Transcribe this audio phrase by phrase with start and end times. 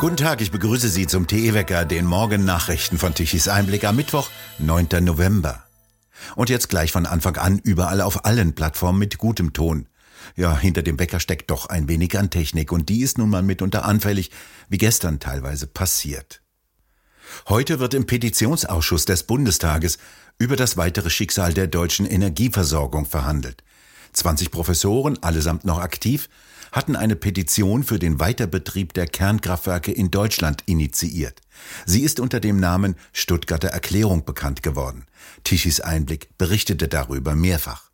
[0.00, 4.88] Guten Tag, ich begrüße Sie zum TE-Wecker, den Morgennachrichten von Tichys Einblick am Mittwoch, 9.
[5.02, 5.62] November.
[6.36, 9.88] Und jetzt gleich von Anfang an überall auf allen Plattformen mit gutem Ton.
[10.36, 13.42] Ja, hinter dem Wecker steckt doch ein wenig an Technik und die ist nun mal
[13.42, 14.30] mitunter anfällig,
[14.70, 16.40] wie gestern teilweise passiert.
[17.50, 19.98] Heute wird im Petitionsausschuss des Bundestages
[20.38, 23.62] über das weitere Schicksal der deutschen Energieversorgung verhandelt.
[24.14, 26.30] 20 Professoren, allesamt noch aktiv,
[26.72, 31.40] hatten eine Petition für den Weiterbetrieb der Kernkraftwerke in Deutschland initiiert.
[31.86, 35.06] Sie ist unter dem Namen Stuttgarter Erklärung bekannt geworden.
[35.44, 37.89] Tischis Einblick berichtete darüber mehrfach.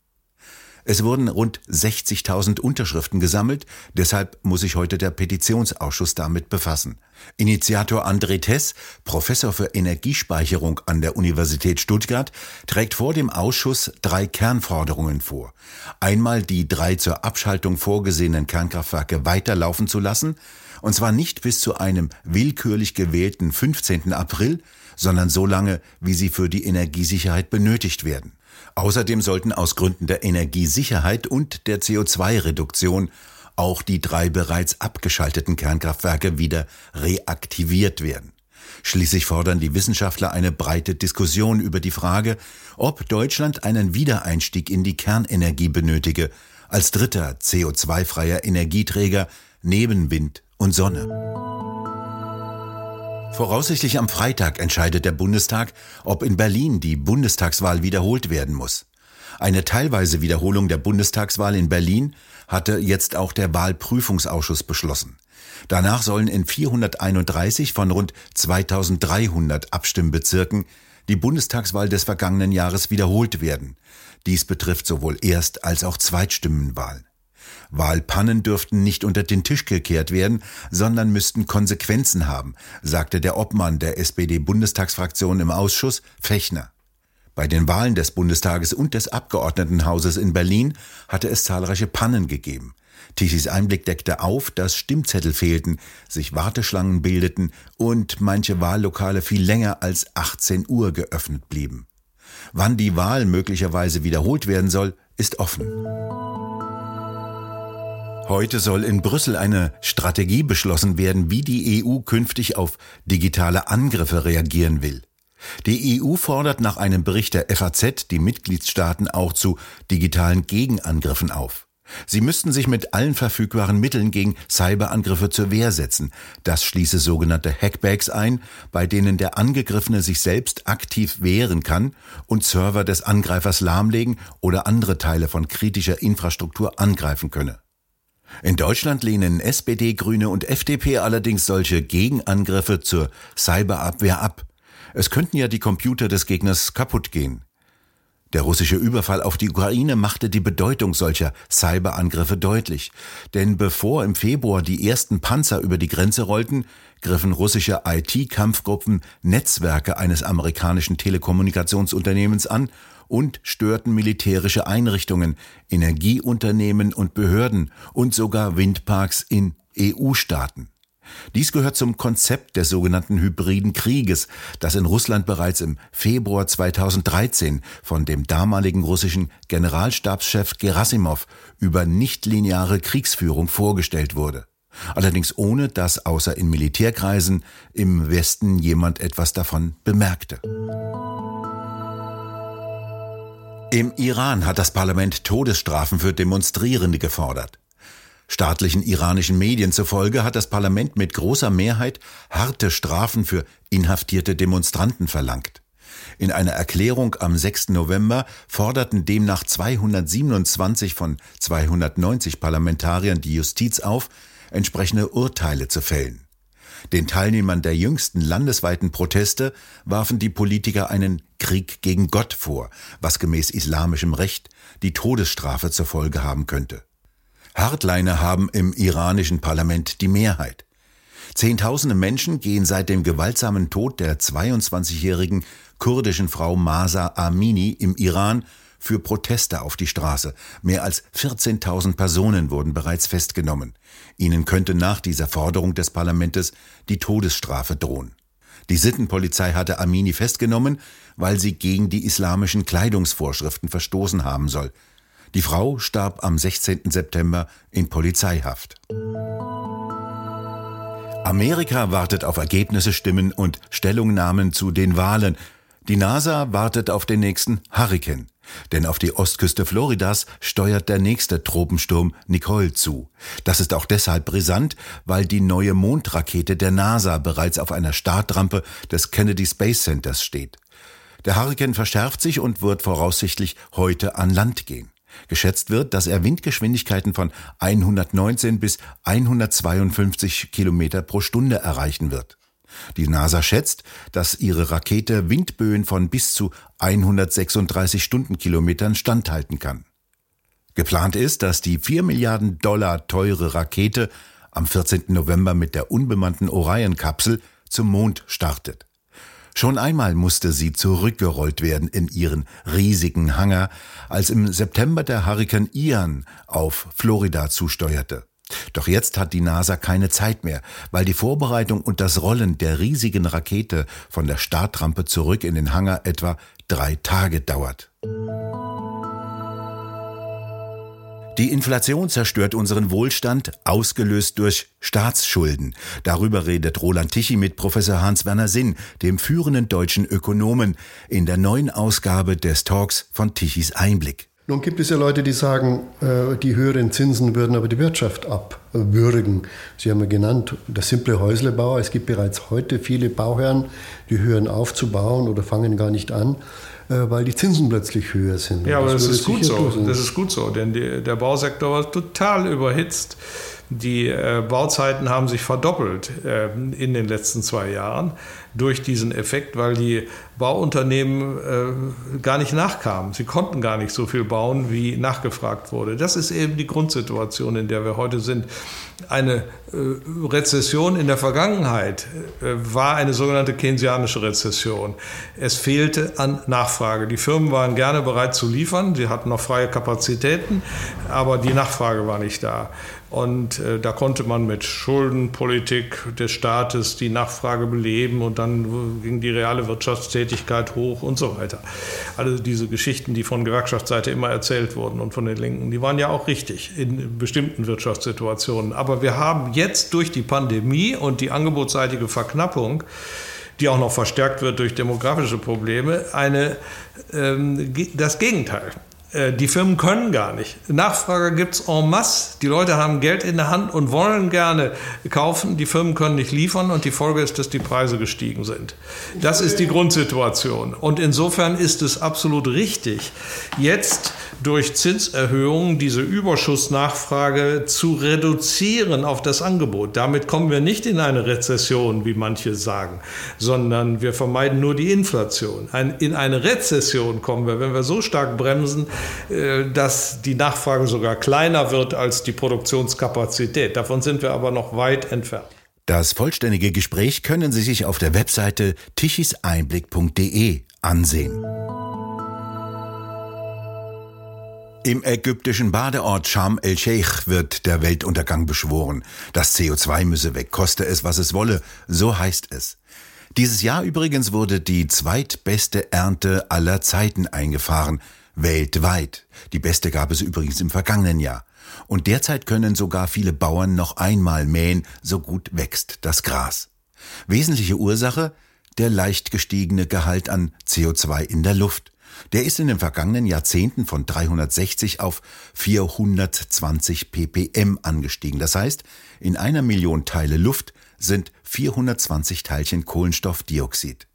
[0.89, 6.99] Es wurden rund 60.000 Unterschriften gesammelt, deshalb muss sich heute der Petitionsausschuss damit befassen.
[7.37, 12.31] Initiator André Tess, Professor für Energiespeicherung an der Universität Stuttgart,
[12.69, 15.55] trägt vor dem Ausschuss drei Kernforderungen vor.
[15.99, 20.37] Einmal die drei zur Abschaltung vorgesehenen Kernkraftwerke weiterlaufen zu lassen,
[20.83, 24.13] und zwar nicht bis zu einem willkürlich gewählten 15.
[24.13, 24.63] April,
[24.97, 28.33] sondern so lange, wie sie für die Energiesicherheit benötigt werden.
[28.75, 33.11] Außerdem sollten aus Gründen der Energiesicherheit und der CO2-Reduktion
[33.57, 38.33] auch die drei bereits abgeschalteten Kernkraftwerke wieder reaktiviert werden.
[38.83, 42.37] Schließlich fordern die Wissenschaftler eine breite Diskussion über die Frage,
[42.77, 46.31] ob Deutschland einen Wiedereinstieg in die Kernenergie benötige,
[46.69, 49.29] als dritter CO2-freier Energieträger
[49.63, 51.07] neben Wind und Sonne.
[53.33, 58.87] Voraussichtlich am Freitag entscheidet der Bundestag, ob in Berlin die Bundestagswahl wiederholt werden muss.
[59.39, 62.17] Eine teilweise Wiederholung der Bundestagswahl in Berlin
[62.49, 65.19] hatte jetzt auch der Wahlprüfungsausschuss beschlossen.
[65.69, 70.65] Danach sollen in 431 von rund 2300 Abstimmbezirken
[71.09, 73.77] die Bundestagswahl des vergangenen Jahres wiederholt werden.
[74.27, 77.05] Dies betrifft sowohl Erst- als auch Zweitstimmenwahlen.
[77.71, 83.79] Wahlpannen dürften nicht unter den Tisch gekehrt werden, sondern müssten Konsequenzen haben, sagte der Obmann
[83.79, 86.71] der SPD-Bundestagsfraktion im Ausschuss, Fechner.
[87.35, 90.73] Bei den Wahlen des Bundestages und des Abgeordnetenhauses in Berlin
[91.07, 92.75] hatte es zahlreiche Pannen gegeben.
[93.15, 99.83] Tichys Einblick deckte auf, dass Stimmzettel fehlten, sich Warteschlangen bildeten und manche Wahllokale viel länger
[99.83, 101.87] als 18 Uhr geöffnet blieben.
[102.53, 105.67] Wann die Wahl möglicherweise wiederholt werden soll, ist offen.
[108.29, 114.25] Heute soll in Brüssel eine Strategie beschlossen werden, wie die EU künftig auf digitale Angriffe
[114.25, 115.03] reagieren will.
[115.65, 119.59] Die EU fordert nach einem Bericht der FAZ die Mitgliedstaaten auch zu
[119.93, 121.69] digitalen Gegenangriffen auf.
[122.09, 126.11] Sie müssten sich mit allen verfügbaren Mitteln gegen Cyberangriffe zur Wehr setzen.
[126.43, 128.43] Das schließe sogenannte Hackbacks ein,
[128.73, 131.95] bei denen der Angegriffene sich selbst aktiv wehren kann
[132.27, 137.61] und Server des Angreifers lahmlegen oder andere Teile von kritischer Infrastruktur angreifen könne.
[138.43, 144.45] In Deutschland lehnen SPD, Grüne und FDP allerdings solche Gegenangriffe zur Cyberabwehr ab.
[144.95, 147.43] Es könnten ja die Computer des Gegners kaputt gehen.
[148.33, 152.91] Der russische Überfall auf die Ukraine machte die Bedeutung solcher Cyberangriffe deutlich.
[153.35, 156.67] Denn bevor im Februar die ersten Panzer über die Grenze rollten,
[157.03, 162.69] griffen russische IT-Kampfgruppen Netzwerke eines amerikanischen Telekommunikationsunternehmens an
[163.09, 165.37] und störten militärische Einrichtungen,
[165.71, 170.69] Energieunternehmen und Behörden und sogar Windparks in EU-Staaten.
[171.35, 174.29] Dies gehört zum Konzept des sogenannten hybriden Krieges,
[174.61, 181.27] das in Russland bereits im Februar 2013 von dem damaligen russischen Generalstabschef Gerasimov
[181.59, 184.47] über nichtlineare Kriegsführung vorgestellt wurde.
[184.95, 190.41] Allerdings ohne dass außer in Militärkreisen im Westen jemand etwas davon bemerkte.
[193.73, 197.59] Im Iran hat das Parlament Todesstrafen für Demonstrierende gefordert.
[198.29, 201.99] Staatlichen iranischen Medien zufolge hat das Parlament mit großer Mehrheit
[202.31, 205.63] harte Strafen für inhaftierte Demonstranten verlangt.
[206.17, 207.71] In einer Erklärung am 6.
[207.71, 214.09] November forderten demnach 227 von 290 Parlamentariern die Justiz auf,
[214.53, 216.26] entsprechende Urteile zu fällen.
[216.93, 219.53] Den Teilnehmern der jüngsten landesweiten Proteste
[219.85, 222.71] warfen die Politiker einen Krieg gegen Gott vor,
[223.01, 224.49] was gemäß islamischem Recht
[224.83, 226.83] die Todesstrafe zur Folge haben könnte.
[227.55, 230.65] Hardliner haben im iranischen Parlament die Mehrheit.
[231.35, 235.45] Zehntausende Menschen gehen seit dem gewaltsamen Tod der 22-jährigen
[235.79, 238.45] kurdischen Frau Masa Amini im Iran
[238.87, 240.33] für Proteste auf die Straße.
[240.63, 243.75] Mehr als 14.000 Personen wurden bereits festgenommen.
[244.17, 246.53] Ihnen könnte nach dieser Forderung des Parlaments
[246.89, 248.15] die Todesstrafe drohen.
[248.69, 250.81] Die Sittenpolizei hatte Amini festgenommen,
[251.17, 254.73] weil sie gegen die islamischen Kleidungsvorschriften verstoßen haben soll.
[255.35, 256.91] Die Frau starb am 16.
[256.91, 258.77] September in Polizeihaft.
[261.25, 265.37] Amerika wartet auf Ergebnisse, Stimmen und Stellungnahmen zu den Wahlen.
[265.89, 268.29] Die NASA wartet auf den nächsten Hurrikan.
[268.73, 273.11] Denn auf die Ostküste Floridas steuert der nächste Tropensturm Nicole zu.
[273.45, 278.63] Das ist auch deshalb brisant, weil die neue Mondrakete der NASA bereits auf einer Startrampe
[278.91, 280.57] des Kennedy Space Centers steht.
[281.25, 284.91] Der Hurrikan verschärft sich und wird voraussichtlich heute an Land gehen.
[285.29, 292.39] Geschätzt wird, dass er Windgeschwindigkeiten von 119 bis 152 Kilometer pro Stunde erreichen wird.
[292.97, 299.85] Die NASA schätzt, dass ihre Rakete Windböen von bis zu 136 Stundenkilometern standhalten kann.
[300.75, 304.11] Geplant ist, dass die 4 Milliarden Dollar teure Rakete
[304.51, 305.05] am 14.
[305.09, 308.87] November mit der unbemannten Orion-Kapsel zum Mond startet.
[309.55, 313.71] Schon einmal musste sie zurückgerollt werden in ihren riesigen Hangar,
[314.11, 318.27] als im September der Hurrikan Ian auf Florida zusteuerte.
[318.73, 322.79] Doch jetzt hat die NASA keine Zeit mehr, weil die Vorbereitung und das Rollen der
[322.79, 326.37] riesigen Rakete von der Startrampe zurück in den Hangar etwa
[326.69, 327.91] drei Tage dauert.
[331.39, 335.75] Die Inflation zerstört unseren Wohlstand, ausgelöst durch Staatsschulden.
[336.03, 340.77] Darüber redet Roland Tichy mit Professor Hans-Werner Sinn, dem führenden deutschen Ökonomen,
[341.11, 344.31] in der neuen Ausgabe des Talks von Tichys Einblick.
[344.49, 348.27] Nun gibt es ja Leute, die sagen, äh, die höheren Zinsen würden aber die Wirtschaft
[348.27, 349.43] abwürgen.
[349.77, 351.81] Sie haben ja genannt, der simple Häuslebauer.
[351.81, 353.65] Es gibt bereits heute viele Bauherren,
[354.09, 356.37] die hören auf zu bauen oder fangen gar nicht an.
[356.89, 358.65] Äh, weil die Zinsen plötzlich höher sind.
[358.65, 359.73] Ja, aber das, das ist gut so.
[359.85, 363.17] Das ist gut so, denn die, der Bausektor war total überhitzt.
[363.69, 368.13] Die äh, Bauzeiten haben sich verdoppelt äh, in den letzten zwei Jahren
[368.55, 370.07] durch diesen Effekt, weil die
[370.39, 373.13] Bauunternehmen äh, gar nicht nachkamen.
[373.13, 375.97] Sie konnten gar nicht so viel bauen, wie nachgefragt wurde.
[375.97, 378.47] Das ist eben die Grundsituation, in der wir heute sind.
[379.11, 379.77] Eine äh,
[380.27, 382.07] Rezession in der Vergangenheit
[382.41, 384.95] äh, war eine sogenannte keynesianische Rezession.
[385.37, 387.07] Es fehlte an Nachfrage.
[387.07, 390.63] Die Firmen waren gerne bereit zu liefern, sie hatten noch freie Kapazitäten,
[391.11, 392.71] aber die Nachfrage war nicht da.
[393.11, 399.21] Und äh, da konnte man mit Schuldenpolitik des Staates die Nachfrage beleben und dann ging
[399.21, 401.61] die reale Wirtschaftstätigkeit hoch und so weiter.
[402.17, 405.99] Also diese Geschichten, die von Gewerkschaftsseite immer erzählt wurden und von den Linken, die waren
[405.99, 408.73] ja auch richtig in bestimmten Wirtschaftssituationen.
[408.73, 412.85] Aber wir haben jetzt durch die Pandemie und die angebotsseitige Verknappung
[413.61, 416.57] die auch noch verstärkt wird durch demografische Probleme, eine,
[417.13, 418.71] ähm, das Gegenteil.
[419.13, 420.57] Äh, die Firmen können gar nicht.
[420.69, 422.39] Nachfrage gibt es en masse.
[422.43, 424.73] Die Leute haben Geld in der Hand und wollen gerne
[425.11, 425.57] kaufen.
[425.57, 428.75] Die Firmen können nicht liefern und die Folge ist, dass die Preise gestiegen sind.
[429.21, 430.75] Das ist die Grundsituation.
[430.75, 433.13] Und insofern ist es absolut richtig,
[433.59, 434.13] jetzt
[434.43, 439.97] durch Zinserhöhungen diese Überschussnachfrage zu reduzieren auf das Angebot.
[439.97, 443.01] Damit kommen wir nicht in eine Rezession, wie manche sagen,
[443.39, 445.69] sondern wir vermeiden nur die Inflation.
[445.99, 448.87] in eine Rezession kommen wir, wenn wir so stark bremsen,
[449.29, 453.77] äh, dass die Nachfrage sogar kleiner wird als die Produktionskapazität.
[453.77, 455.47] Davon sind wir aber noch weit entfernt.
[455.87, 461.45] Das vollständige Gespräch können Sie sich auf der Webseite tichiseinblick.de ansehen.
[464.87, 469.03] Im ägyptischen Badeort Sharm el-Sheikh wird der Weltuntergang beschworen.
[469.33, 472.79] Das CO2 müsse weg, koste es, was es wolle, so heißt es.
[473.37, 478.01] Dieses Jahr übrigens wurde die zweitbeste Ernte aller Zeiten eingefahren
[478.37, 479.27] weltweit.
[479.53, 481.45] Die beste gab es übrigens im vergangenen Jahr.
[481.89, 486.69] Und derzeit können sogar viele Bauern noch einmal mähen, so gut wächst das Gras.
[487.27, 488.35] Wesentliche Ursache?
[488.79, 491.91] Der leicht gestiegene Gehalt an CO2 in der Luft.
[492.33, 495.23] Der ist in den vergangenen Jahrzehnten von 360 auf
[495.55, 498.39] 420 ppm angestiegen.
[498.39, 498.85] Das heißt,
[499.21, 504.07] in einer Million Teile Luft sind 420 Teilchen Kohlenstoffdioxid.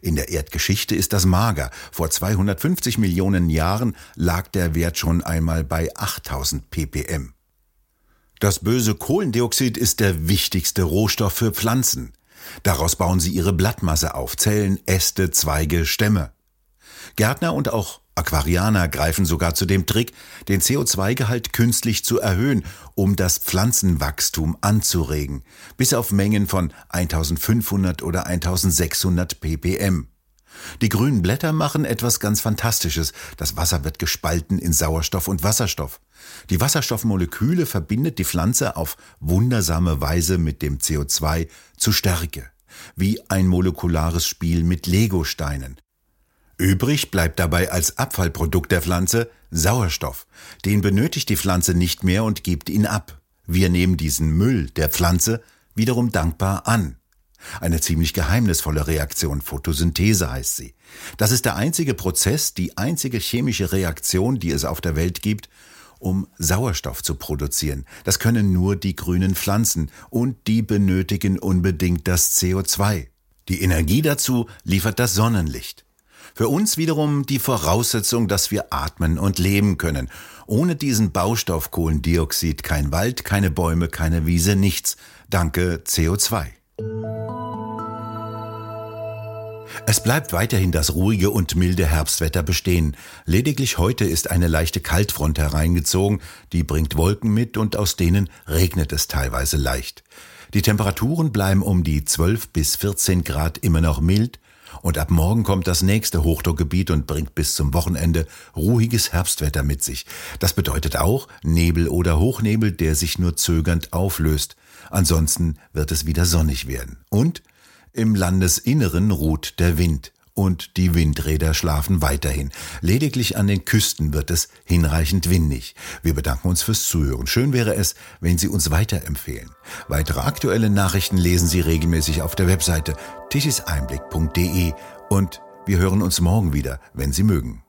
[0.00, 1.70] In der Erdgeschichte ist das mager.
[1.90, 7.34] Vor 250 Millionen Jahren lag der Wert schon einmal bei 8000 ppm.
[8.40, 12.12] Das böse Kohlendioxid ist der wichtigste Rohstoff für Pflanzen.
[12.62, 16.32] Daraus bauen sie ihre Blattmasse auf, Zellen, Äste, Zweige, Stämme.
[17.16, 20.12] Gärtner und auch Aquarianer greifen sogar zu dem Trick,
[20.48, 25.42] den CO2-Gehalt künstlich zu erhöhen, um das Pflanzenwachstum anzuregen,
[25.76, 30.08] bis auf Mengen von 1500 oder 1600 ppm.
[30.80, 33.12] Die grünen Blätter machen etwas ganz Fantastisches.
[33.36, 36.00] Das Wasser wird gespalten in Sauerstoff und Wasserstoff.
[36.50, 42.50] Die Wasserstoffmoleküle verbindet die Pflanze auf wundersame Weise mit dem CO2 zu Stärke.
[42.94, 45.76] Wie ein molekulares Spiel mit Legosteinen.
[46.56, 50.26] Übrig bleibt dabei als Abfallprodukt der Pflanze Sauerstoff.
[50.64, 53.20] Den benötigt die Pflanze nicht mehr und gibt ihn ab.
[53.46, 55.42] Wir nehmen diesen Müll der Pflanze
[55.74, 56.96] wiederum dankbar an.
[57.60, 60.74] Eine ziemlich geheimnisvolle Reaktion, Photosynthese heißt sie.
[61.18, 65.48] Das ist der einzige Prozess, die einzige chemische Reaktion, die es auf der Welt gibt,
[65.98, 67.84] um Sauerstoff zu produzieren.
[68.04, 73.08] Das können nur die grünen Pflanzen und die benötigen unbedingt das CO2.
[73.48, 75.83] Die Energie dazu liefert das Sonnenlicht.
[76.36, 80.10] Für uns wiederum die Voraussetzung, dass wir atmen und leben können.
[80.48, 84.96] Ohne diesen Baustoff Kohlendioxid kein Wald, keine Bäume, keine Wiese, nichts.
[85.30, 86.46] Danke CO2.
[89.86, 92.96] Es bleibt weiterhin das ruhige und milde Herbstwetter bestehen.
[93.26, 96.20] Lediglich heute ist eine leichte Kaltfront hereingezogen,
[96.52, 100.02] die bringt Wolken mit und aus denen regnet es teilweise leicht.
[100.52, 104.40] Die Temperaturen bleiben um die 12 bis 14 Grad immer noch mild
[104.82, 108.26] und ab morgen kommt das nächste Hochdruckgebiet und bringt bis zum Wochenende
[108.56, 110.06] ruhiges Herbstwetter mit sich.
[110.38, 114.56] Das bedeutet auch Nebel oder Hochnebel, der sich nur zögernd auflöst.
[114.90, 116.98] Ansonsten wird es wieder sonnig werden.
[117.10, 117.42] Und
[117.92, 122.50] im Landesinneren ruht der Wind und die Windräder schlafen weiterhin.
[122.80, 125.74] Lediglich an den Küsten wird es hinreichend windig.
[126.02, 127.26] Wir bedanken uns fürs Zuhören.
[127.26, 129.50] Schön wäre es, wenn Sie uns weiterempfehlen.
[129.88, 132.94] Weitere aktuelle Nachrichten lesen Sie regelmäßig auf der Webseite
[133.30, 134.72] tischiseinblick.de
[135.08, 137.63] und wir hören uns morgen wieder, wenn Sie mögen.